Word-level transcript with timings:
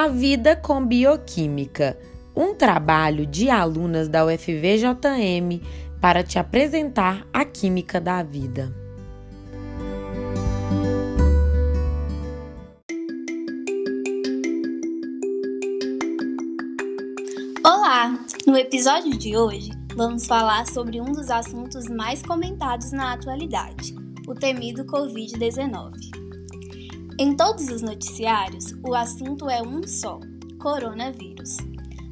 A 0.00 0.08
Vida 0.08 0.56
com 0.56 0.82
Bioquímica, 0.82 1.94
um 2.34 2.54
trabalho 2.54 3.26
de 3.26 3.50
alunas 3.50 4.08
da 4.08 4.24
UFVJM 4.24 5.60
para 6.00 6.24
te 6.24 6.38
apresentar 6.38 7.26
a 7.30 7.44
química 7.44 8.00
da 8.00 8.22
vida. 8.22 8.74
Olá! 17.62 18.24
No 18.46 18.56
episódio 18.56 19.18
de 19.18 19.36
hoje, 19.36 19.70
vamos 19.94 20.26
falar 20.26 20.66
sobre 20.66 20.98
um 20.98 21.12
dos 21.12 21.28
assuntos 21.28 21.84
mais 21.90 22.22
comentados 22.22 22.90
na 22.90 23.12
atualidade, 23.12 23.94
o 24.26 24.34
temido 24.34 24.82
Covid-19. 24.86 26.19
Em 27.20 27.36
todos 27.36 27.68
os 27.68 27.82
noticiários, 27.82 28.72
o 28.82 28.94
assunto 28.94 29.50
é 29.50 29.60
um 29.60 29.86
só: 29.86 30.18
coronavírus. 30.58 31.58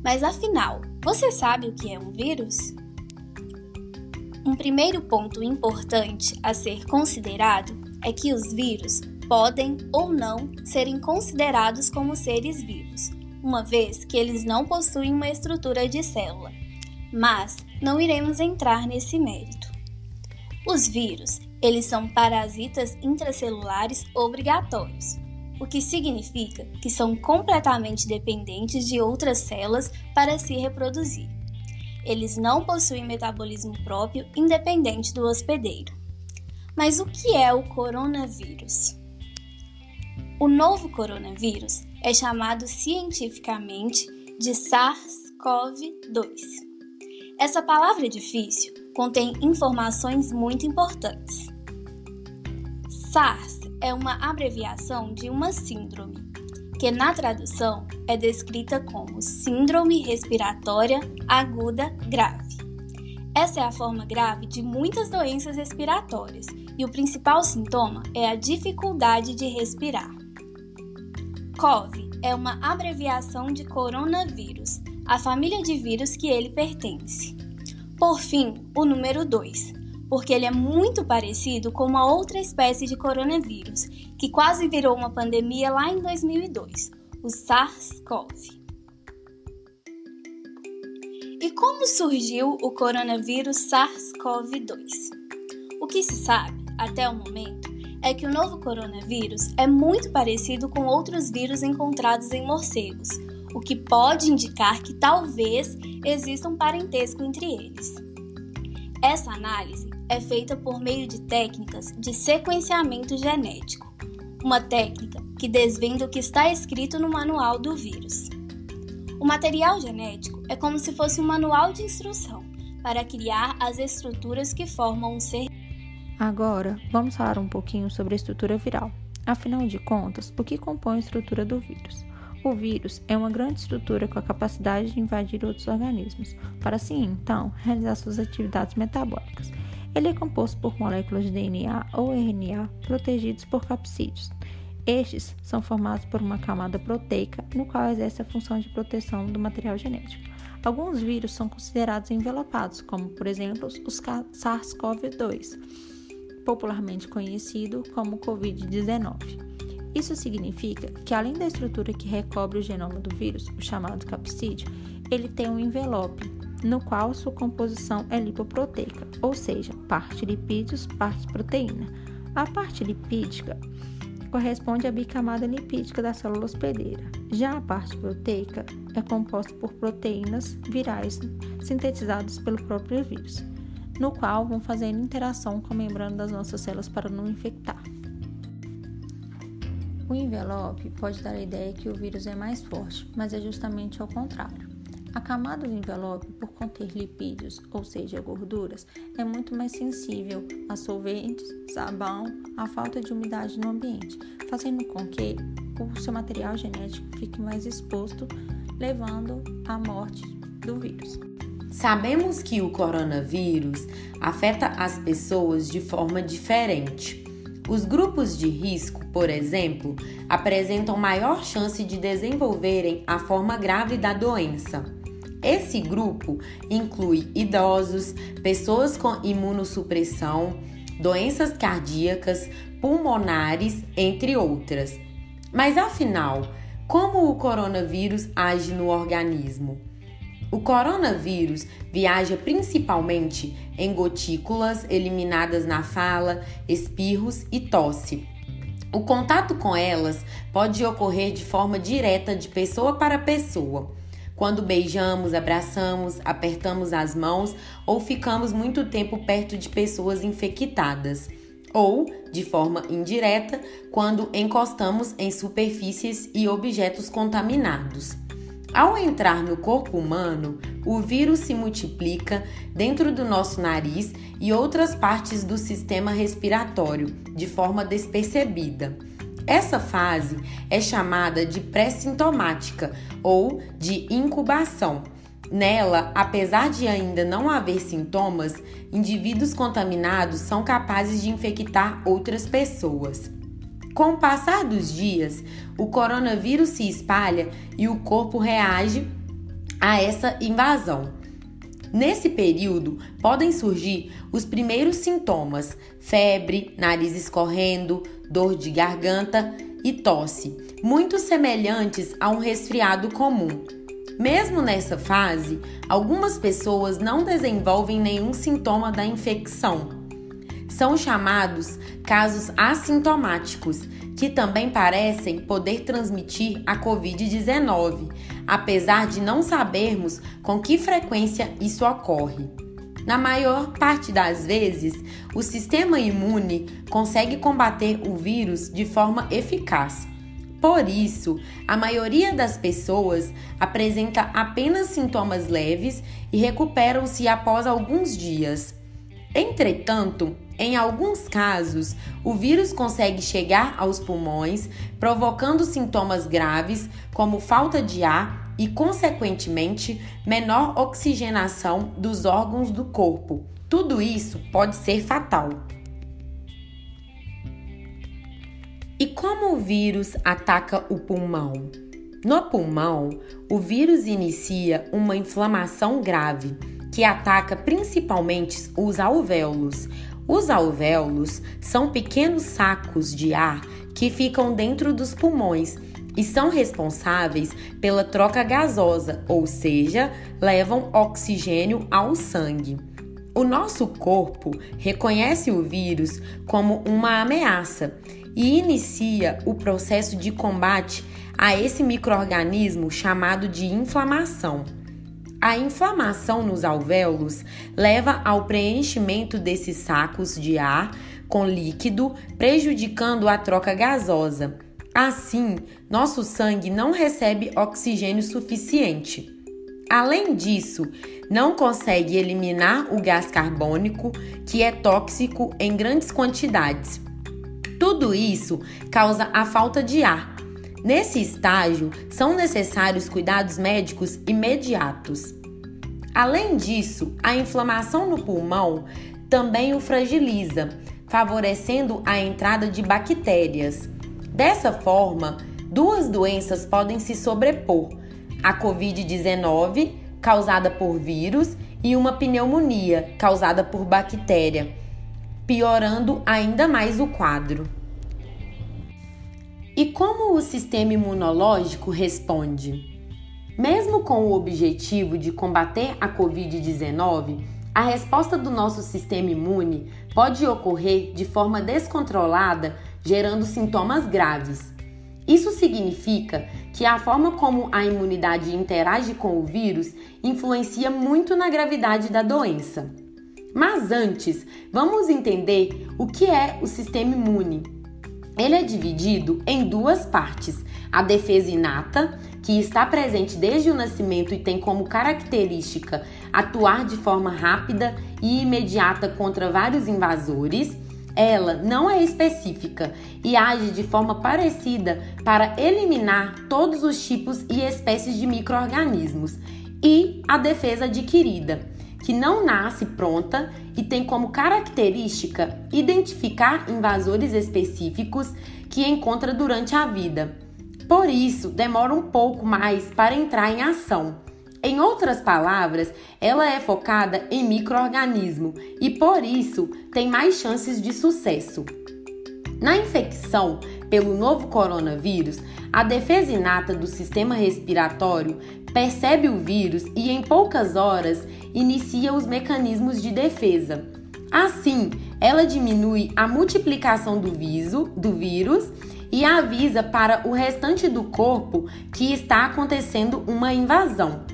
Mas 0.04 0.22
afinal, 0.22 0.82
você 1.02 1.32
sabe 1.32 1.68
o 1.68 1.74
que 1.74 1.90
é 1.90 1.98
um 1.98 2.12
vírus? 2.12 2.74
Um 4.44 4.54
primeiro 4.54 5.00
ponto 5.00 5.42
importante 5.42 6.38
a 6.42 6.52
ser 6.52 6.84
considerado 6.84 7.74
é 8.04 8.12
que 8.12 8.34
os 8.34 8.52
vírus 8.52 9.00
podem 9.26 9.78
ou 9.94 10.12
não 10.12 10.52
serem 10.66 11.00
considerados 11.00 11.88
como 11.88 12.14
seres 12.14 12.62
vivos, 12.62 13.08
uma 13.42 13.64
vez 13.64 14.04
que 14.04 14.18
eles 14.18 14.44
não 14.44 14.66
possuem 14.66 15.14
uma 15.14 15.30
estrutura 15.30 15.88
de 15.88 16.02
célula. 16.02 16.52
Mas 17.10 17.56
não 17.80 17.98
iremos 17.98 18.40
entrar 18.40 18.86
nesse 18.86 19.18
mérito. 19.18 19.72
Os 20.66 20.86
vírus 20.86 21.47
eles 21.60 21.86
são 21.86 22.08
parasitas 22.08 22.96
intracelulares 23.02 24.06
obrigatórios, 24.14 25.16
o 25.60 25.66
que 25.66 25.82
significa 25.82 26.64
que 26.80 26.88
são 26.88 27.16
completamente 27.16 28.06
dependentes 28.06 28.86
de 28.86 29.00
outras 29.00 29.38
células 29.38 29.90
para 30.14 30.38
se 30.38 30.54
reproduzir. 30.54 31.28
Eles 32.04 32.36
não 32.36 32.64
possuem 32.64 33.04
metabolismo 33.04 33.72
próprio 33.82 34.24
independente 34.36 35.12
do 35.12 35.26
hospedeiro. 35.26 35.92
Mas 36.76 37.00
o 37.00 37.06
que 37.06 37.34
é 37.34 37.52
o 37.52 37.68
coronavírus? 37.68 38.96
O 40.40 40.46
novo 40.46 40.88
coronavírus 40.90 41.82
é 42.04 42.14
chamado 42.14 42.68
cientificamente 42.68 44.06
de 44.38 44.50
SARS-CoV-2. 44.50 46.30
Essa 47.40 47.60
palavra 47.60 48.06
é 48.06 48.08
difícil 48.08 48.72
contém 48.98 49.32
informações 49.40 50.32
muito 50.32 50.66
importantes. 50.66 51.46
SARS 52.88 53.60
é 53.80 53.94
uma 53.94 54.14
abreviação 54.14 55.14
de 55.14 55.30
uma 55.30 55.52
síndrome, 55.52 56.16
que 56.80 56.90
na 56.90 57.14
tradução 57.14 57.86
é 58.08 58.16
descrita 58.16 58.80
como 58.80 59.22
Síndrome 59.22 60.02
Respiratória 60.02 60.98
Aguda 61.28 61.90
Grave. 62.08 62.56
Essa 63.36 63.60
é 63.60 63.62
a 63.62 63.70
forma 63.70 64.04
grave 64.04 64.46
de 64.46 64.62
muitas 64.62 65.08
doenças 65.08 65.56
respiratórias 65.56 66.46
e 66.76 66.84
o 66.84 66.90
principal 66.90 67.44
sintoma 67.44 68.02
é 68.12 68.28
a 68.28 68.34
dificuldade 68.34 69.32
de 69.32 69.46
respirar. 69.46 70.10
COV 71.56 72.10
é 72.24 72.34
uma 72.34 72.58
abreviação 72.60 73.46
de 73.46 73.64
coronavírus, 73.64 74.80
a 75.06 75.20
família 75.20 75.62
de 75.62 75.76
vírus 75.76 76.16
que 76.16 76.26
ele 76.26 76.50
pertence. 76.50 77.37
Por 77.98 78.20
fim, 78.20 78.54
o 78.76 78.84
número 78.84 79.24
2, 79.24 79.72
porque 80.08 80.32
ele 80.32 80.46
é 80.46 80.52
muito 80.52 81.04
parecido 81.04 81.72
com 81.72 81.84
uma 81.84 82.06
outra 82.06 82.38
espécie 82.38 82.86
de 82.86 82.96
coronavírus, 82.96 83.86
que 84.16 84.30
quase 84.30 84.68
virou 84.68 84.96
uma 84.96 85.10
pandemia 85.10 85.70
lá 85.70 85.90
em 85.90 86.00
2002, 86.00 86.92
o 87.24 87.28
SARS-CoV. 87.28 88.56
E 91.40 91.50
como 91.50 91.86
surgiu 91.86 92.56
o 92.62 92.70
coronavírus 92.70 93.68
SARS-CoV-2? 93.68 94.76
O 95.80 95.86
que 95.88 96.02
se 96.02 96.16
sabe, 96.24 96.64
até 96.78 97.08
o 97.08 97.14
momento, 97.16 97.68
é 98.02 98.14
que 98.14 98.26
o 98.26 98.32
novo 98.32 98.60
coronavírus 98.60 99.48
é 99.56 99.66
muito 99.66 100.12
parecido 100.12 100.68
com 100.68 100.86
outros 100.86 101.30
vírus 101.30 101.64
encontrados 101.64 102.30
em 102.30 102.46
morcegos, 102.46 103.08
o 103.54 103.60
que 103.60 103.76
pode 103.76 104.30
indicar 104.30 104.82
que 104.82 104.94
talvez 104.94 105.76
exista 106.04 106.48
um 106.48 106.56
parentesco 106.56 107.22
entre 107.22 107.46
eles. 107.46 107.94
Essa 109.02 109.32
análise 109.32 109.88
é 110.08 110.20
feita 110.20 110.56
por 110.56 110.80
meio 110.80 111.06
de 111.06 111.20
técnicas 111.22 111.94
de 111.98 112.12
sequenciamento 112.12 113.16
genético, 113.16 113.86
uma 114.42 114.60
técnica 114.60 115.22
que 115.38 115.48
desvenda 115.48 116.04
o 116.04 116.08
que 116.08 116.18
está 116.18 116.50
escrito 116.50 116.98
no 116.98 117.08
manual 117.08 117.58
do 117.58 117.76
vírus. 117.76 118.28
O 119.20 119.24
material 119.24 119.80
genético 119.80 120.42
é 120.48 120.56
como 120.56 120.78
se 120.78 120.92
fosse 120.92 121.20
um 121.20 121.24
manual 121.24 121.72
de 121.72 121.82
instrução 121.82 122.44
para 122.82 123.04
criar 123.04 123.56
as 123.60 123.78
estruturas 123.78 124.52
que 124.52 124.66
formam 124.66 125.16
um 125.16 125.20
ser. 125.20 125.46
Agora, 126.18 126.80
vamos 126.90 127.16
falar 127.16 127.38
um 127.38 127.48
pouquinho 127.48 127.90
sobre 127.90 128.14
a 128.14 128.16
estrutura 128.16 128.56
viral. 128.56 128.90
Afinal 129.26 129.66
de 129.66 129.78
contas, 129.78 130.32
o 130.38 130.44
que 130.44 130.56
compõe 130.56 130.96
a 130.96 131.00
estrutura 131.00 131.44
do 131.44 131.60
vírus? 131.60 132.07
O 132.44 132.54
vírus 132.54 133.02
é 133.08 133.16
uma 133.16 133.30
grande 133.30 133.60
estrutura 133.60 134.06
com 134.06 134.18
a 134.18 134.22
capacidade 134.22 134.92
de 134.92 135.00
invadir 135.00 135.44
outros 135.44 135.66
organismos, 135.66 136.36
para 136.60 136.76
assim 136.76 137.04
então 137.04 137.52
realizar 137.56 137.96
suas 137.96 138.18
atividades 138.18 138.76
metabólicas. 138.76 139.50
Ele 139.94 140.08
é 140.08 140.14
composto 140.14 140.60
por 140.60 140.78
moléculas 140.78 141.24
de 141.24 141.30
DNA 141.30 141.86
ou 141.92 142.12
RNA 142.12 142.70
protegidos 142.86 143.44
por 143.44 143.64
capsídeos. 143.64 144.30
Estes 144.86 145.34
são 145.42 145.60
formados 145.60 146.04
por 146.06 146.22
uma 146.22 146.38
camada 146.38 146.78
proteica, 146.78 147.44
no 147.54 147.66
qual 147.66 147.90
exerce 147.90 148.22
a 148.22 148.24
função 148.24 148.58
de 148.58 148.68
proteção 148.68 149.26
do 149.26 149.38
material 149.38 149.76
genético. 149.76 150.24
Alguns 150.64 151.00
vírus 151.00 151.32
são 151.32 151.48
considerados 151.48 152.10
envelopados, 152.10 152.80
como 152.80 153.08
por 153.10 153.26
exemplo 153.26 153.66
os 153.66 153.78
SARS-CoV-2, 153.78 155.58
popularmente 156.44 157.08
conhecido 157.08 157.82
como 157.94 158.18
Covid-19. 158.18 159.57
Isso 159.94 160.14
significa 160.14 160.88
que, 161.04 161.14
além 161.14 161.32
da 161.32 161.46
estrutura 161.46 161.92
que 161.92 162.08
recobre 162.08 162.58
o 162.58 162.62
genoma 162.62 163.00
do 163.00 163.14
vírus, 163.14 163.46
o 163.56 163.62
chamado 163.62 164.06
capsídeo, 164.06 164.68
ele 165.10 165.28
tem 165.28 165.48
um 165.48 165.58
envelope, 165.58 166.30
no 166.62 166.80
qual 166.80 167.14
sua 167.14 167.32
composição 167.32 168.04
é 168.10 168.20
lipoproteica, 168.20 169.06
ou 169.22 169.32
seja, 169.32 169.72
parte 169.88 170.24
lipídios, 170.24 170.86
parte 170.86 171.26
proteína. 171.32 171.86
A 172.34 172.46
parte 172.46 172.84
lipídica 172.84 173.58
corresponde 174.30 174.86
à 174.86 174.92
bicamada 174.92 175.46
lipídica 175.46 176.02
da 176.02 176.12
célula 176.12 176.44
hospedeira. 176.44 177.02
Já 177.32 177.56
a 177.56 177.60
parte 177.60 177.96
proteica 177.96 178.66
é 178.94 179.02
composta 179.02 179.54
por 179.54 179.72
proteínas 179.74 180.58
virais 180.68 181.18
sintetizadas 181.62 182.38
pelo 182.38 182.62
próprio 182.64 183.02
vírus, 183.02 183.42
no 183.98 184.12
qual 184.12 184.46
vão 184.46 184.60
fazendo 184.60 185.02
interação 185.02 185.60
com 185.60 185.72
a 185.72 185.76
membrana 185.76 186.16
das 186.16 186.30
nossas 186.30 186.60
células 186.60 186.88
para 186.88 187.08
não 187.08 187.26
infectar. 187.26 187.82
O 190.08 190.14
envelope 190.14 190.88
pode 190.90 191.22
dar 191.22 191.34
a 191.34 191.40
ideia 191.40 191.72
que 191.74 191.88
o 191.88 191.94
vírus 191.94 192.26
é 192.26 192.34
mais 192.34 192.62
forte, 192.62 193.06
mas 193.14 193.34
é 193.34 193.40
justamente 193.40 194.00
ao 194.00 194.08
contrário. 194.08 194.66
A 195.14 195.20
camada 195.20 195.68
do 195.68 195.74
envelope, 195.74 196.26
por 196.32 196.48
conter 196.48 196.88
lipídios, 196.96 197.60
ou 197.70 197.84
seja, 197.84 198.20
gorduras, 198.20 198.86
é 199.18 199.24
muito 199.24 199.54
mais 199.54 199.72
sensível 199.72 200.46
a 200.68 200.76
solventes, 200.76 201.46
sabão, 201.74 202.24
a 202.56 202.66
falta 202.66 203.00
de 203.00 203.12
umidade 203.12 203.58
no 203.58 203.68
ambiente, 203.68 204.18
fazendo 204.48 204.84
com 204.86 205.06
que 205.08 205.36
o 205.78 206.00
seu 206.00 206.12
material 206.12 206.56
genético 206.56 207.06
fique 207.18 207.40
mais 207.40 207.66
exposto, 207.66 208.26
levando 208.78 209.42
à 209.66 209.78
morte 209.78 210.22
do 210.64 210.76
vírus. 210.76 211.18
Sabemos 211.70 212.42
que 212.42 212.62
o 212.62 212.70
coronavírus 212.70 213.86
afeta 214.22 214.68
as 214.68 214.98
pessoas 215.00 215.68
de 215.68 215.80
forma 215.80 216.22
diferente. 216.22 217.27
Os 217.68 217.84
grupos 217.84 218.38
de 218.38 218.48
risco, 218.48 219.04
por 219.08 219.28
exemplo, 219.28 219.94
apresentam 220.26 220.96
maior 220.96 221.44
chance 221.44 221.84
de 221.84 221.98
desenvolverem 221.98 223.04
a 223.06 223.18
forma 223.18 223.58
grave 223.58 223.98
da 223.98 224.14
doença. 224.14 224.84
Esse 225.42 225.80
grupo 225.82 226.38
inclui 226.70 227.30
idosos, 227.34 228.14
pessoas 228.42 228.96
com 228.96 229.20
imunossupressão, 229.22 230.58
doenças 230.98 231.52
cardíacas, 231.52 232.48
pulmonares, 232.80 233.84
entre 233.94 234.34
outras. 234.34 234.98
Mas 235.52 235.76
afinal, 235.76 236.50
como 236.88 237.30
o 237.30 237.36
coronavírus 237.36 238.28
age 238.34 238.72
no 238.72 238.86
organismo? 238.86 239.87
O 240.50 240.60
coronavírus 240.60 241.66
viaja 241.92 242.36
principalmente 242.36 243.54
em 243.76 243.92
gotículas 243.92 244.86
eliminadas 244.88 245.66
na 245.66 245.82
fala, 245.82 246.42
espirros 246.66 247.46
e 247.52 247.60
tosse. 247.60 248.26
O 248.90 249.00
contato 249.00 249.56
com 249.56 249.76
elas 249.76 250.24
pode 250.50 250.82
ocorrer 250.84 251.32
de 251.32 251.44
forma 251.44 251.78
direta 251.78 252.34
de 252.34 252.48
pessoa 252.48 252.94
para 252.94 253.18
pessoa. 253.18 253.94
Quando 254.34 254.62
beijamos, 254.62 255.34
abraçamos, 255.34 256.18
apertamos 256.24 256.92
as 256.92 257.14
mãos 257.14 257.54
ou 257.84 258.00
ficamos 258.00 258.52
muito 258.52 258.86
tempo 258.86 259.18
perto 259.18 259.58
de 259.58 259.68
pessoas 259.68 260.24
infectadas. 260.24 261.28
ou 261.74 262.06
de 262.32 262.42
forma 262.42 262.82
indireta 262.88 263.60
quando 263.92 264.30
encostamos 264.32 265.14
em 265.18 265.30
superfícies 265.30 266.30
e 266.34 266.48
objetos 266.48 267.10
contaminados. 267.10 268.16
Ao 268.72 268.98
entrar 268.98 269.42
no 269.42 269.56
corpo 269.56 269.96
humano, 269.96 270.58
o 270.84 271.00
vírus 271.00 271.40
se 271.40 271.54
multiplica 271.54 272.44
dentro 272.74 273.10
do 273.10 273.24
nosso 273.24 273.60
nariz 273.60 274.12
e 274.40 274.52
outras 274.52 274.94
partes 274.94 275.42
do 275.42 275.56
sistema 275.56 276.10
respiratório 276.10 277.06
de 277.06 277.46
forma 277.46 277.84
despercebida. 277.84 278.96
Essa 279.46 279.80
fase 279.80 280.36
é 280.68 280.80
chamada 280.80 281.46
de 281.46 281.60
pré-sintomática 281.60 282.92
ou 283.22 283.62
de 283.78 284.06
incubação. 284.12 285.02
Nela, 285.50 286.12
apesar 286.14 286.68
de 286.68 286.86
ainda 286.86 287.24
não 287.24 287.48
haver 287.48 287.80
sintomas, 287.80 288.62
indivíduos 288.92 289.54
contaminados 289.54 290.40
são 290.40 290.62
capazes 290.62 291.22
de 291.22 291.30
infectar 291.30 292.02
outras 292.04 292.46
pessoas. 292.46 293.37
Com 293.98 294.12
o 294.12 294.16
passar 294.16 294.64
dos 294.64 294.94
dias, 294.94 295.42
o 295.76 295.88
coronavírus 295.88 296.68
se 296.68 296.88
espalha 296.88 297.48
e 297.76 297.88
o 297.88 297.96
corpo 297.98 298.38
reage 298.38 299.04
a 299.80 300.00
essa 300.00 300.38
invasão. 300.40 301.12
Nesse 301.92 302.28
período, 302.28 302.98
podem 303.20 303.50
surgir 303.50 304.12
os 304.30 304.44
primeiros 304.44 304.98
sintomas: 304.98 305.76
febre, 305.98 306.76
nariz 306.78 307.16
escorrendo, 307.16 308.04
dor 308.30 308.54
de 308.54 308.70
garganta 308.70 309.52
e 309.82 309.92
tosse, 309.92 310.56
muito 310.80 311.18
semelhantes 311.18 312.14
a 312.20 312.30
um 312.30 312.38
resfriado 312.38 313.10
comum. 313.10 313.64
Mesmo 314.16 314.62
nessa 314.62 314.96
fase, 314.96 315.58
algumas 315.88 316.38
pessoas 316.38 316.98
não 316.98 317.24
desenvolvem 317.24 317.98
nenhum 317.98 318.32
sintoma 318.32 318.92
da 318.92 319.04
infecção 319.04 319.97
são 320.78 320.96
chamados 320.96 321.76
casos 322.04 322.52
assintomáticos, 322.56 323.80
que 324.16 324.30
também 324.30 324.70
parecem 324.70 325.40
poder 325.40 325.80
transmitir 325.80 326.62
a 326.64 326.76
Covid-19, 326.76 328.12
apesar 328.46 329.08
de 329.08 329.20
não 329.20 329.42
sabermos 329.42 330.22
com 330.40 330.60
que 330.60 330.78
frequência 330.78 331.52
isso 331.60 331.84
ocorre. 331.84 332.48
Na 333.04 333.18
maior 333.18 333.72
parte 333.72 334.12
das 334.12 334.46
vezes, 334.46 334.94
o 335.34 335.42
sistema 335.42 335.98
imune 335.98 336.66
consegue 336.88 337.38
combater 337.38 338.00
o 338.06 338.14
vírus 338.14 338.72
de 338.72 338.84
forma 338.84 339.26
eficaz. 339.32 340.06
Por 340.60 340.88
isso, 340.88 341.40
a 341.66 341.76
maioria 341.76 342.32
das 342.32 342.56
pessoas 342.56 343.32
apresenta 343.58 344.30
apenas 344.32 344.90
sintomas 344.90 345.48
leves 345.48 346.04
e 346.32 346.38
recuperam-se 346.38 347.26
após 347.26 347.66
alguns 347.66 348.16
dias. 348.16 348.77
Entretanto, 349.34 350.36
em 350.58 350.74
alguns 350.76 351.28
casos, 351.28 351.94
o 352.24 352.34
vírus 352.34 352.72
consegue 352.72 353.22
chegar 353.22 353.74
aos 353.78 354.00
pulmões, 354.00 354.68
provocando 354.98 355.64
sintomas 355.64 356.26
graves 356.26 356.88
como 357.14 357.38
falta 357.38 357.80
de 357.80 358.02
ar 358.02 358.54
e, 358.58 358.66
consequentemente, 358.66 360.00
menor 360.26 360.76
oxigenação 360.76 361.92
dos 361.96 362.24
órgãos 362.24 362.70
do 362.70 362.86
corpo. 362.86 363.44
Tudo 363.68 364.02
isso 364.02 364.40
pode 364.50 364.74
ser 364.74 365.02
fatal. 365.02 365.50
E 368.98 369.06
como 369.06 369.54
o 369.54 369.60
vírus 369.60 370.16
ataca 370.24 370.84
o 370.92 370.98
pulmão? 370.98 371.70
No 372.24 372.42
pulmão, 372.50 373.10
o 373.48 373.58
vírus 373.58 374.06
inicia 374.06 374.88
uma 374.92 375.16
inflamação 375.16 376.02
grave 376.02 376.56
que 376.98 377.04
ataca 377.04 377.54
principalmente 377.54 378.72
os 378.76 378.98
alvéolos, 378.98 379.88
os 380.26 380.50
alvéolos 380.50 381.40
são 381.60 381.92
pequenos 381.92 382.42
sacos 382.42 383.14
de 383.14 383.32
ar 383.32 383.60
que 383.94 384.10
ficam 384.10 384.52
dentro 384.52 384.92
dos 384.92 385.14
pulmões 385.14 385.76
e 386.16 386.24
são 386.24 386.50
responsáveis 386.50 387.52
pela 387.80 388.02
troca 388.02 388.42
gasosa, 388.42 389.24
ou 389.28 389.46
seja, 389.46 390.12
levam 390.40 390.90
oxigênio 390.92 391.86
ao 391.88 392.16
sangue. 392.16 392.76
O 393.32 393.44
nosso 393.44 393.86
corpo 393.86 394.50
reconhece 394.76 395.52
o 395.52 395.62
vírus 395.62 396.20
como 396.46 396.82
uma 396.84 397.20
ameaça 397.20 397.94
e 398.34 398.58
inicia 398.58 399.38
o 399.46 399.54
processo 399.54 400.16
de 400.16 400.32
combate 400.32 401.04
a 401.38 401.56
esse 401.56 401.84
microorganismo 401.84 402.90
chamado 402.90 403.46
de 403.46 403.66
inflamação. 403.66 404.64
A 405.40 405.56
inflamação 405.56 406.42
nos 406.42 406.64
alvéolos 406.64 407.44
leva 407.76 408.20
ao 408.24 408.46
preenchimento 408.46 409.38
desses 409.38 409.76
sacos 409.76 410.34
de 410.34 410.58
ar 410.58 410.90
com 411.28 411.46
líquido, 411.46 412.14
prejudicando 412.36 413.28
a 413.28 413.38
troca 413.38 413.72
gasosa. 413.72 414.58
Assim, 414.92 415.56
nosso 415.88 416.24
sangue 416.24 416.70
não 416.70 416.90
recebe 416.90 417.52
oxigênio 417.54 418.22
suficiente. 418.22 419.32
Além 419.88 420.34
disso, 420.34 420.82
não 421.30 421.54
consegue 421.54 422.16
eliminar 422.16 422.92
o 422.92 423.00
gás 423.00 423.30
carbônico, 423.30 424.10
que 424.44 424.62
é 424.62 424.72
tóxico 424.72 425.54
em 425.60 425.76
grandes 425.76 426.10
quantidades. 426.10 427.00
Tudo 427.78 428.12
isso 428.12 428.60
causa 428.90 429.30
a 429.32 429.46
falta 429.46 429.82
de 429.82 430.02
ar, 430.02 430.34
Nesse 430.84 431.20
estágio, 431.20 431.90
são 432.10 432.34
necessários 432.34 433.08
cuidados 433.08 433.58
médicos 433.58 434.18
imediatos. 434.26 435.34
Além 436.14 436.56
disso, 436.56 437.14
a 437.22 437.34
inflamação 437.36 438.08
no 438.08 438.22
pulmão 438.22 438.84
também 439.28 439.74
o 439.74 439.80
fragiliza, 439.80 440.70
favorecendo 441.06 442.02
a 442.06 442.18
entrada 442.18 442.68
de 442.68 442.82
bactérias. 442.82 443.88
Dessa 444.30 444.72
forma, 444.72 445.38
duas 445.66 446.08
doenças 446.08 446.64
podem 446.64 446.98
se 446.98 447.14
sobrepor: 447.14 447.90
a 448.42 448.58
Covid-19, 448.58 449.92
causada 450.20 450.70
por 450.70 450.98
vírus, 450.98 451.56
e 451.82 451.94
uma 451.94 452.12
pneumonia, 452.12 453.14
causada 453.18 453.62
por 453.62 453.84
bactéria, 453.84 454.72
piorando 455.46 456.22
ainda 456.26 456.66
mais 456.66 456.98
o 456.98 457.06
quadro. 457.06 457.77
E 459.78 459.92
como 459.92 460.34
o 460.34 460.40
sistema 460.40 460.92
imunológico 460.92 461.92
responde? 461.92 463.00
Mesmo 463.56 464.00
com 464.00 464.24
o 464.24 464.32
objetivo 464.32 465.16
de 465.16 465.30
combater 465.30 465.96
a 466.00 466.08
Covid-19, 466.08 467.44
a 467.72 467.82
resposta 467.82 468.36
do 468.36 468.50
nosso 468.50 468.82
sistema 468.82 469.30
imune 469.30 469.88
pode 470.12 470.44
ocorrer 470.44 471.12
de 471.12 471.24
forma 471.24 471.60
descontrolada, 471.62 472.76
gerando 473.04 473.44
sintomas 473.44 474.04
graves. 474.06 474.74
Isso 475.28 475.52
significa 475.52 476.48
que 476.74 476.84
a 476.84 476.98
forma 476.98 477.36
como 477.36 477.68
a 477.70 477.84
imunidade 477.84 478.52
interage 478.52 479.14
com 479.14 479.38
o 479.38 479.46
vírus 479.46 479.94
influencia 480.24 480.90
muito 480.90 481.36
na 481.36 481.48
gravidade 481.48 482.10
da 482.10 482.22
doença. 482.22 482.92
Mas 483.54 483.92
antes, 483.92 484.44
vamos 484.72 485.08
entender 485.08 485.86
o 485.96 486.08
que 486.08 486.26
é 486.26 486.58
o 486.60 486.66
sistema 486.66 487.14
imune 487.14 487.77
ele 488.38 488.54
é 488.54 488.62
dividido 488.62 489.42
em 489.46 489.68
duas 489.68 490.06
partes: 490.06 490.64
a 490.90 491.02
defesa 491.02 491.50
inata, 491.50 492.18
que 492.42 492.58
está 492.58 492.86
presente 492.86 493.36
desde 493.36 493.70
o 493.70 493.74
nascimento 493.74 494.32
e 494.32 494.38
tem 494.38 494.58
como 494.58 494.84
característica 494.84 496.02
atuar 496.32 496.86
de 496.86 496.96
forma 496.96 497.30
rápida 497.30 497.94
e 498.22 498.40
imediata 498.42 499.08
contra 499.08 499.50
vários 499.50 499.88
invasores. 499.88 500.76
Ela 501.16 501.54
não 501.54 501.90
é 501.90 502.02
específica 502.02 502.92
e 503.24 503.34
age 503.34 503.72
de 503.72 503.82
forma 503.82 504.20
parecida 504.20 505.02
para 505.24 505.60
eliminar 505.60 506.46
todos 506.48 506.84
os 506.84 507.04
tipos 507.04 507.44
e 507.50 507.60
espécies 507.60 508.16
de 508.16 508.24
microorganismos. 508.24 509.36
E 509.82 510.22
a 510.28 510.38
defesa 510.38 510.84
adquirida, 510.84 511.68
que 512.02 512.12
não 512.12 512.44
nasce 512.44 512.86
pronta 512.86 513.52
e 513.76 513.82
tem 513.82 514.04
como 514.04 514.30
característica 514.30 515.58
identificar 515.72 516.68
invasores 516.70 517.32
específicos 517.32 518.32
que 518.70 518.86
encontra 518.86 519.34
durante 519.34 519.74
a 519.74 519.86
vida. 519.86 520.36
Por 520.88 521.08
isso, 521.08 521.48
demora 521.48 521.92
um 521.92 522.02
pouco 522.02 522.46
mais 522.46 522.84
para 522.84 523.14
entrar 523.14 523.52
em 523.52 523.62
ação. 523.62 524.16
Em 524.62 524.80
outras 524.80 525.20
palavras, 525.20 525.92
ela 526.20 526.48
é 526.50 526.58
focada 526.58 527.26
em 527.30 527.44
microorganismo 527.44 528.54
e 528.80 528.90
por 528.90 529.22
isso 529.22 529.68
tem 529.92 530.08
mais 530.08 530.40
chances 530.40 530.82
de 530.82 530.92
sucesso. 530.92 531.64
Na 532.60 532.76
infecção 532.76 533.60
pelo 533.88 534.16
novo 534.16 534.48
coronavírus, 534.48 535.40
a 535.72 535.82
defesa 535.84 536.32
inata 536.32 536.74
do 536.74 536.86
sistema 536.86 537.34
respiratório 537.34 538.38
percebe 538.72 539.28
o 539.28 539.38
vírus 539.38 539.84
e, 539.96 540.10
em 540.10 540.22
poucas 540.22 540.76
horas, 540.76 541.26
inicia 541.54 542.12
os 542.12 542.26
mecanismos 542.26 543.00
de 543.00 543.10
defesa. 543.10 543.86
Assim, 544.30 544.90
ela 545.20 545.46
diminui 545.46 546.10
a 546.14 546.28
multiplicação 546.28 547.18
do, 547.18 547.30
viso, 547.30 547.90
do 547.96 548.12
vírus 548.12 548.70
e 549.10 549.24
avisa 549.24 549.82
para 549.82 550.22
o 550.26 550.32
restante 550.32 550.88
do 550.88 551.04
corpo 551.04 551.66
que 551.92 552.12
está 552.12 552.46
acontecendo 552.46 553.24
uma 553.26 553.52
invasão. 553.52 554.26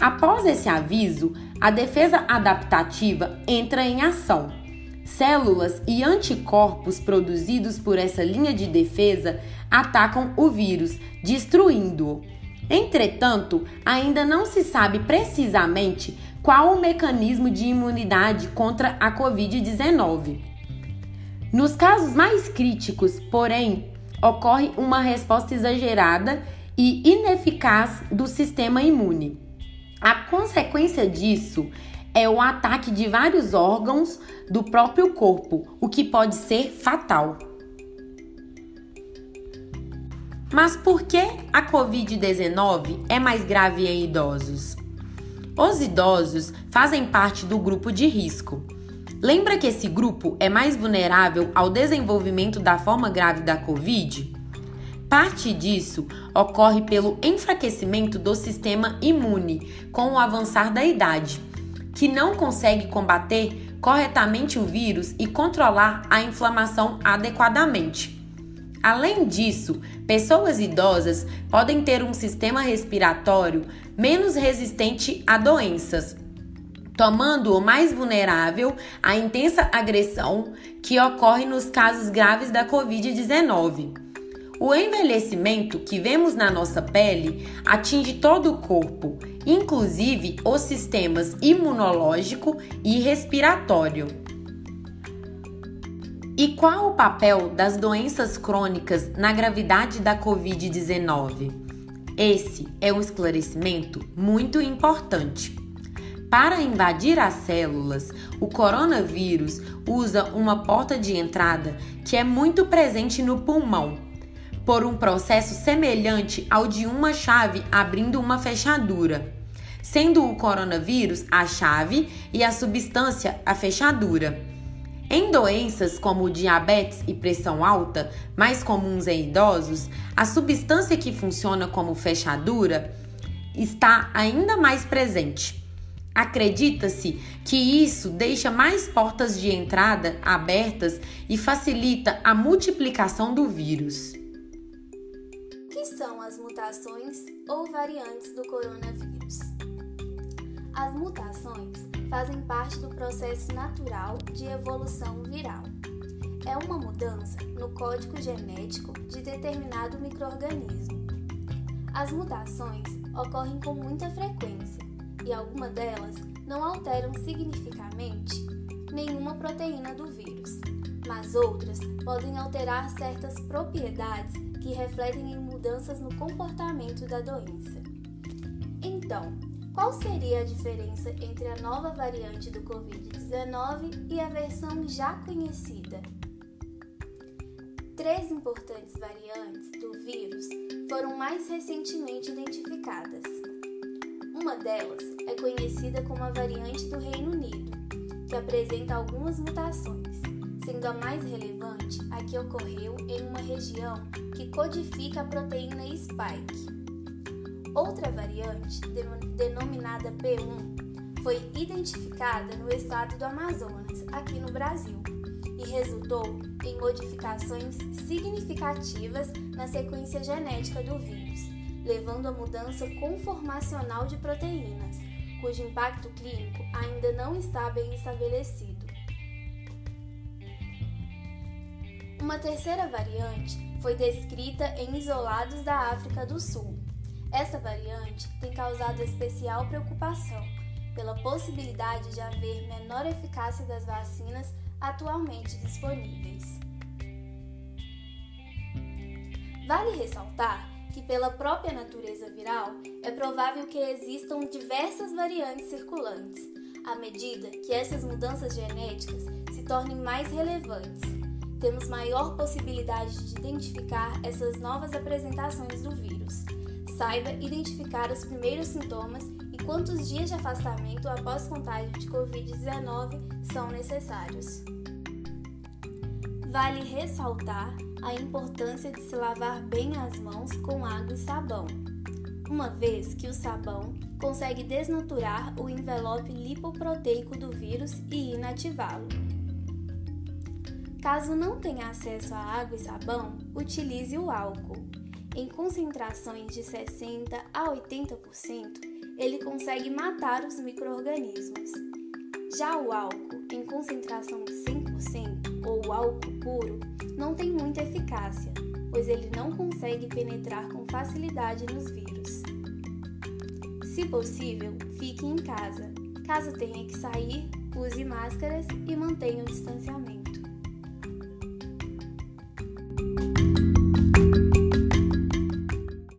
Após 0.00 0.44
esse 0.44 0.68
aviso, 0.68 1.32
a 1.60 1.70
defesa 1.70 2.24
adaptativa 2.26 3.38
entra 3.46 3.84
em 3.84 4.02
ação. 4.02 4.61
Células 5.04 5.82
e 5.86 6.02
anticorpos 6.02 7.00
produzidos 7.00 7.78
por 7.78 7.98
essa 7.98 8.22
linha 8.22 8.54
de 8.54 8.66
defesa 8.66 9.40
atacam 9.70 10.32
o 10.36 10.48
vírus, 10.48 10.98
destruindo-o. 11.22 12.22
Entretanto, 12.70 13.64
ainda 13.84 14.24
não 14.24 14.46
se 14.46 14.62
sabe 14.62 15.00
precisamente 15.00 16.16
qual 16.42 16.74
o 16.74 16.80
mecanismo 16.80 17.50
de 17.50 17.66
imunidade 17.66 18.48
contra 18.48 18.96
a 19.00 19.12
Covid-19. 19.16 20.40
Nos 21.52 21.74
casos 21.76 22.14
mais 22.14 22.48
críticos, 22.48 23.20
porém, 23.30 23.92
ocorre 24.22 24.70
uma 24.76 25.00
resposta 25.00 25.54
exagerada 25.54 26.42
e 26.78 27.06
ineficaz 27.08 28.02
do 28.10 28.26
sistema 28.26 28.82
imune. 28.82 29.38
A 30.00 30.14
consequência 30.14 31.08
disso 31.08 31.70
o 32.28 32.40
ataque 32.40 32.90
de 32.90 33.08
vários 33.08 33.54
órgãos 33.54 34.18
do 34.50 34.62
próprio 34.62 35.12
corpo, 35.14 35.66
o 35.80 35.88
que 35.88 36.04
pode 36.04 36.34
ser 36.34 36.70
fatal. 36.70 37.38
Mas 40.52 40.76
por 40.76 41.02
que 41.02 41.22
a 41.50 41.62
Covid-19 41.70 43.06
é 43.08 43.18
mais 43.18 43.42
grave 43.42 43.86
em 43.86 44.04
idosos? 44.04 44.76
Os 45.56 45.80
idosos 45.80 46.52
fazem 46.70 47.06
parte 47.06 47.46
do 47.46 47.58
grupo 47.58 47.90
de 47.90 48.06
risco. 48.06 48.62
Lembra 49.22 49.56
que 49.56 49.66
esse 49.66 49.88
grupo 49.88 50.36
é 50.38 50.48
mais 50.48 50.76
vulnerável 50.76 51.50
ao 51.54 51.70
desenvolvimento 51.70 52.60
da 52.60 52.78
forma 52.78 53.08
grave 53.08 53.40
da 53.40 53.56
Covid? 53.56 54.32
Parte 55.08 55.52
disso 55.52 56.06
ocorre 56.34 56.82
pelo 56.82 57.18
enfraquecimento 57.22 58.18
do 58.18 58.34
sistema 58.34 58.98
imune 59.00 59.70
com 59.92 60.12
o 60.12 60.18
avançar 60.18 60.72
da 60.72 60.84
idade, 60.84 61.40
que 61.94 62.08
não 62.08 62.34
consegue 62.34 62.86
combater 62.88 63.76
corretamente 63.80 64.58
o 64.58 64.64
vírus 64.64 65.14
e 65.18 65.26
controlar 65.26 66.02
a 66.08 66.22
inflamação 66.22 66.98
adequadamente. 67.02 68.20
Além 68.82 69.26
disso, 69.26 69.80
pessoas 70.06 70.58
idosas 70.58 71.26
podem 71.48 71.82
ter 71.82 72.02
um 72.02 72.12
sistema 72.12 72.62
respiratório 72.62 73.64
menos 73.96 74.34
resistente 74.34 75.22
a 75.26 75.38
doenças, 75.38 76.16
tomando-o 76.96 77.60
mais 77.60 77.92
vulnerável 77.92 78.74
à 79.02 79.14
intensa 79.14 79.68
agressão 79.72 80.52
que 80.82 81.00
ocorre 81.00 81.44
nos 81.44 81.66
casos 81.66 82.08
graves 82.08 82.50
da 82.50 82.66
Covid-19. 82.66 84.01
O 84.64 84.72
envelhecimento 84.72 85.80
que 85.80 85.98
vemos 85.98 86.36
na 86.36 86.48
nossa 86.48 86.80
pele 86.80 87.48
atinge 87.66 88.12
todo 88.14 88.52
o 88.52 88.58
corpo, 88.58 89.18
inclusive 89.44 90.36
os 90.44 90.60
sistemas 90.60 91.36
imunológico 91.42 92.56
e 92.84 93.00
respiratório. 93.00 94.06
E 96.38 96.54
qual 96.54 96.90
o 96.90 96.94
papel 96.94 97.48
das 97.48 97.76
doenças 97.76 98.38
crônicas 98.38 99.10
na 99.16 99.32
gravidade 99.32 99.98
da 99.98 100.16
Covid-19? 100.16 101.52
Esse 102.16 102.68
é 102.80 102.92
um 102.92 103.00
esclarecimento 103.00 104.08
muito 104.16 104.60
importante. 104.60 105.56
Para 106.30 106.62
invadir 106.62 107.18
as 107.18 107.34
células, 107.34 108.10
o 108.40 108.46
coronavírus 108.46 109.60
usa 109.88 110.22
uma 110.26 110.62
porta 110.62 110.96
de 110.96 111.16
entrada 111.16 111.76
que 112.06 112.16
é 112.16 112.22
muito 112.22 112.66
presente 112.66 113.24
no 113.24 113.40
pulmão, 113.40 114.11
por 114.64 114.84
um 114.84 114.96
processo 114.96 115.54
semelhante 115.54 116.46
ao 116.50 116.66
de 116.66 116.86
uma 116.86 117.12
chave 117.12 117.62
abrindo 117.70 118.20
uma 118.20 118.38
fechadura, 118.38 119.34
sendo 119.82 120.24
o 120.24 120.36
coronavírus 120.36 121.24
a 121.30 121.46
chave 121.46 122.08
e 122.32 122.44
a 122.44 122.52
substância 122.52 123.40
a 123.44 123.54
fechadura. 123.54 124.40
Em 125.10 125.30
doenças 125.30 125.98
como 125.98 126.30
diabetes 126.30 127.02
e 127.06 127.12
pressão 127.12 127.64
alta, 127.64 128.10
mais 128.36 128.62
comuns 128.62 129.06
em 129.06 129.28
idosos, 129.28 129.90
a 130.16 130.24
substância 130.24 130.96
que 130.96 131.12
funciona 131.12 131.68
como 131.68 131.94
fechadura 131.94 132.94
está 133.54 134.10
ainda 134.14 134.56
mais 134.56 134.84
presente. 134.84 135.62
Acredita-se 136.14 137.20
que 137.44 137.56
isso 137.56 138.10
deixa 138.10 138.50
mais 138.50 138.86
portas 138.86 139.38
de 139.40 139.50
entrada 139.50 140.16
abertas 140.22 141.00
e 141.28 141.36
facilita 141.36 142.20
a 142.22 142.34
multiplicação 142.34 143.34
do 143.34 143.48
vírus. 143.48 144.21
Que 145.82 145.96
são 145.96 146.22
as 146.22 146.38
mutações 146.38 147.24
ou 147.48 147.68
variantes 147.72 148.32
do 148.36 148.46
coronavírus? 148.46 149.40
As 150.72 150.94
mutações 150.94 151.76
fazem 152.08 152.40
parte 152.42 152.78
do 152.78 152.88
processo 152.88 153.52
natural 153.52 154.16
de 154.32 154.46
evolução 154.46 155.24
viral. 155.24 155.64
É 156.46 156.56
uma 156.56 156.78
mudança 156.78 157.36
no 157.58 157.68
código 157.70 158.22
genético 158.22 158.92
de 159.08 159.22
determinado 159.22 159.98
microorganismo. 159.98 161.04
As 161.92 162.12
mutações 162.12 162.86
ocorrem 163.18 163.58
com 163.58 163.74
muita 163.74 164.08
frequência 164.10 164.86
e 165.24 165.32
algumas 165.32 165.72
delas 165.72 166.14
não 166.46 166.62
alteram 166.62 167.12
significativamente 167.24 168.46
nenhuma 168.92 169.34
proteína 169.34 169.96
do 169.96 170.06
vírus, 170.06 170.60
mas 171.08 171.34
outras 171.34 171.80
podem 172.04 172.38
alterar 172.38 172.88
certas 172.90 173.34
propriedades 173.48 174.52
que 174.62 174.72
refletem 174.72 175.32
em 175.32 175.38
mudanças 175.62 176.00
no 176.00 176.12
comportamento 176.16 177.06
da 177.06 177.20
doença. 177.20 177.80
Então, 178.82 179.32
qual 179.72 179.92
seria 179.92 180.40
a 180.40 180.44
diferença 180.44 181.10
entre 181.10 181.46
a 181.46 181.56
nova 181.62 181.90
variante 181.90 182.50
do 182.50 182.62
Covid-19 182.62 184.10
e 184.10 184.18
a 184.18 184.28
versão 184.28 184.88
já 184.88 185.14
conhecida? 185.24 186.02
Três 187.96 188.32
importantes 188.32 188.94
variantes 188.98 189.70
do 189.80 189.92
vírus 190.04 190.48
foram 190.88 191.16
mais 191.16 191.48
recentemente 191.48 192.32
identificadas. 192.32 193.22
Uma 194.34 194.56
delas 194.56 195.04
é 195.28 195.40
conhecida 195.40 196.02
como 196.02 196.24
a 196.24 196.30
variante 196.30 196.86
do 196.86 196.98
Reino 196.98 197.30
Unido, 197.30 197.70
que 198.28 198.34
apresenta 198.34 198.96
algumas 198.96 199.38
mutações, 199.38 200.20
sendo 200.64 200.86
a 200.86 200.92
mais 200.92 201.24
relevante 201.24 201.98
a 202.10 202.22
que 202.22 202.38
ocorreu 202.38 202.96
em 203.08 203.22
uma 203.28 203.40
região 203.40 203.94
que 204.34 204.48
codifica 204.48 205.22
a 205.22 205.24
proteína 205.24 205.84
spike. 205.96 206.82
Outra 207.74 208.10
variante, 208.10 208.80
denominada 209.36 210.12
P1, 210.12 211.22
foi 211.22 211.36
identificada 211.54 212.56
no 212.56 212.68
estado 212.68 213.16
do 213.16 213.24
Amazonas, 213.24 214.04
aqui 214.12 214.38
no 214.40 214.52
Brasil, 214.52 215.00
e 215.58 215.70
resultou 215.70 216.40
em 216.64 216.78
modificações 216.78 217.76
significativas 218.06 219.32
na 219.54 219.66
sequência 219.66 220.22
genética 220.22 220.82
do 220.82 220.98
vírus, 220.98 221.40
levando 221.84 222.26
à 222.26 222.32
mudança 222.32 222.88
conformacional 222.96 224.06
de 224.06 224.16
proteínas, 224.16 224.98
cujo 225.40 225.62
impacto 225.62 226.08
clínico 226.10 226.62
ainda 226.74 227.12
não 227.12 227.36
está 227.36 227.70
bem 227.70 227.94
estabelecido. 227.94 228.71
Uma 232.22 232.38
terceira 232.38 232.86
variante 232.86 233.58
foi 233.82 233.96
descrita 233.96 234.64
em 234.80 234.96
isolados 234.96 235.64
da 235.64 235.90
África 235.90 236.24
do 236.24 236.38
Sul, 236.38 236.78
essa 237.32 237.58
variante 237.58 238.28
tem 238.40 238.52
causado 238.52 239.02
especial 239.02 239.66
preocupação 239.66 240.40
pela 240.94 241.20
possibilidade 241.20 242.14
de 242.14 242.20
haver 242.20 242.68
menor 242.68 243.06
eficácia 243.06 243.66
das 243.66 243.84
vacinas 243.84 244.54
atualmente 244.80 245.56
disponíveis. 245.56 246.44
Vale 249.66 249.96
ressaltar 249.96 250.70
que, 250.92 251.02
pela 251.02 251.30
própria 251.30 251.72
natureza 251.72 252.30
viral, 252.30 252.68
é 253.02 253.10
provável 253.10 253.66
que 253.66 253.78
existam 253.78 254.38
diversas 254.40 255.12
variantes 255.12 255.70
circulantes, 255.70 256.40
à 256.86 256.94
medida 256.94 257.50
que 257.50 257.72
essas 257.72 258.04
mudanças 258.04 258.54
genéticas 258.54 259.24
se 259.52 259.64
tornem 259.64 259.96
mais 259.96 260.30
relevantes. 260.30 261.21
Temos 261.62 261.88
maior 261.88 262.36
possibilidade 262.36 263.16
de 263.24 263.40
identificar 263.40 264.20
essas 264.22 264.60
novas 264.60 264.92
apresentações 264.92 265.80
do 265.80 265.92
vírus 265.92 266.44
Saiba 267.02 267.32
identificar 267.32 268.12
os 268.12 268.24
primeiros 268.24 268.68
sintomas 268.68 269.24
e 269.52 269.56
quantos 269.64 270.08
dias 270.08 270.28
de 270.28 270.34
afastamento 270.34 271.08
após 271.08 271.48
contágio 271.48 271.90
de 271.92 272.06
Covid-19 272.06 273.18
são 273.52 273.68
necessários. 273.68 274.62
Vale 276.48 276.84
ressaltar 276.84 277.74
a 278.02 278.14
importância 278.14 278.92
de 278.92 279.00
se 279.00 279.16
lavar 279.16 279.62
bem 279.62 279.96
as 279.96 280.18
mãos 280.18 280.52
com 280.58 280.84
água 280.84 281.14
e 281.14 281.16
sabão, 281.16 281.66
uma 282.48 282.68
vez 282.68 283.14
que 283.14 283.26
o 283.26 283.34
sabão 283.34 283.94
consegue 284.20 284.62
desnaturar 284.62 285.58
o 285.58 285.68
envelope 285.68 286.30
lipoproteico 286.30 287.36
do 287.36 287.50
vírus 287.50 288.00
e 288.10 288.34
inativá-lo. 288.34 289.21
Caso 291.02 291.34
não 291.34 291.58
tenha 291.58 291.88
acesso 291.88 292.32
a 292.32 292.38
água 292.38 292.76
e 292.76 292.78
sabão, 292.78 293.36
utilize 293.56 294.16
o 294.16 294.30
álcool. 294.30 294.86
Em 295.34 295.48
concentrações 295.48 296.54
de 296.54 296.62
60 296.62 297.42
a 297.52 297.64
80%, 297.64 298.80
ele 299.18 299.42
consegue 299.42 299.90
matar 299.90 300.44
os 300.44 300.60
microorganismos. 300.60 301.72
Já 302.56 302.78
o 302.78 302.92
álcool, 302.92 303.42
em 303.52 303.66
concentração 303.66 304.44
de 304.44 304.52
100% 304.52 305.66
ou 305.66 305.92
álcool 305.92 306.38
puro, 306.40 306.78
não 307.18 307.34
tem 307.34 307.50
muita 307.50 307.82
eficácia, 307.82 308.52
pois 308.92 309.08
ele 309.08 309.28
não 309.34 309.50
consegue 309.50 310.06
penetrar 310.06 310.68
com 310.68 310.86
facilidade 310.86 311.66
nos 311.74 311.90
vírus. 311.90 312.42
Se 313.92 314.06
possível, 314.06 314.72
fique 315.00 315.26
em 315.26 315.36
casa. 315.36 315.92
Caso 316.24 316.52
tenha 316.52 316.86
que 316.86 316.96
sair, 316.96 317.50
use 317.76 318.04
máscaras 318.04 318.66
e 318.86 318.94
mantenha 318.94 319.42
o 319.42 319.46
distanciamento. 319.46 320.21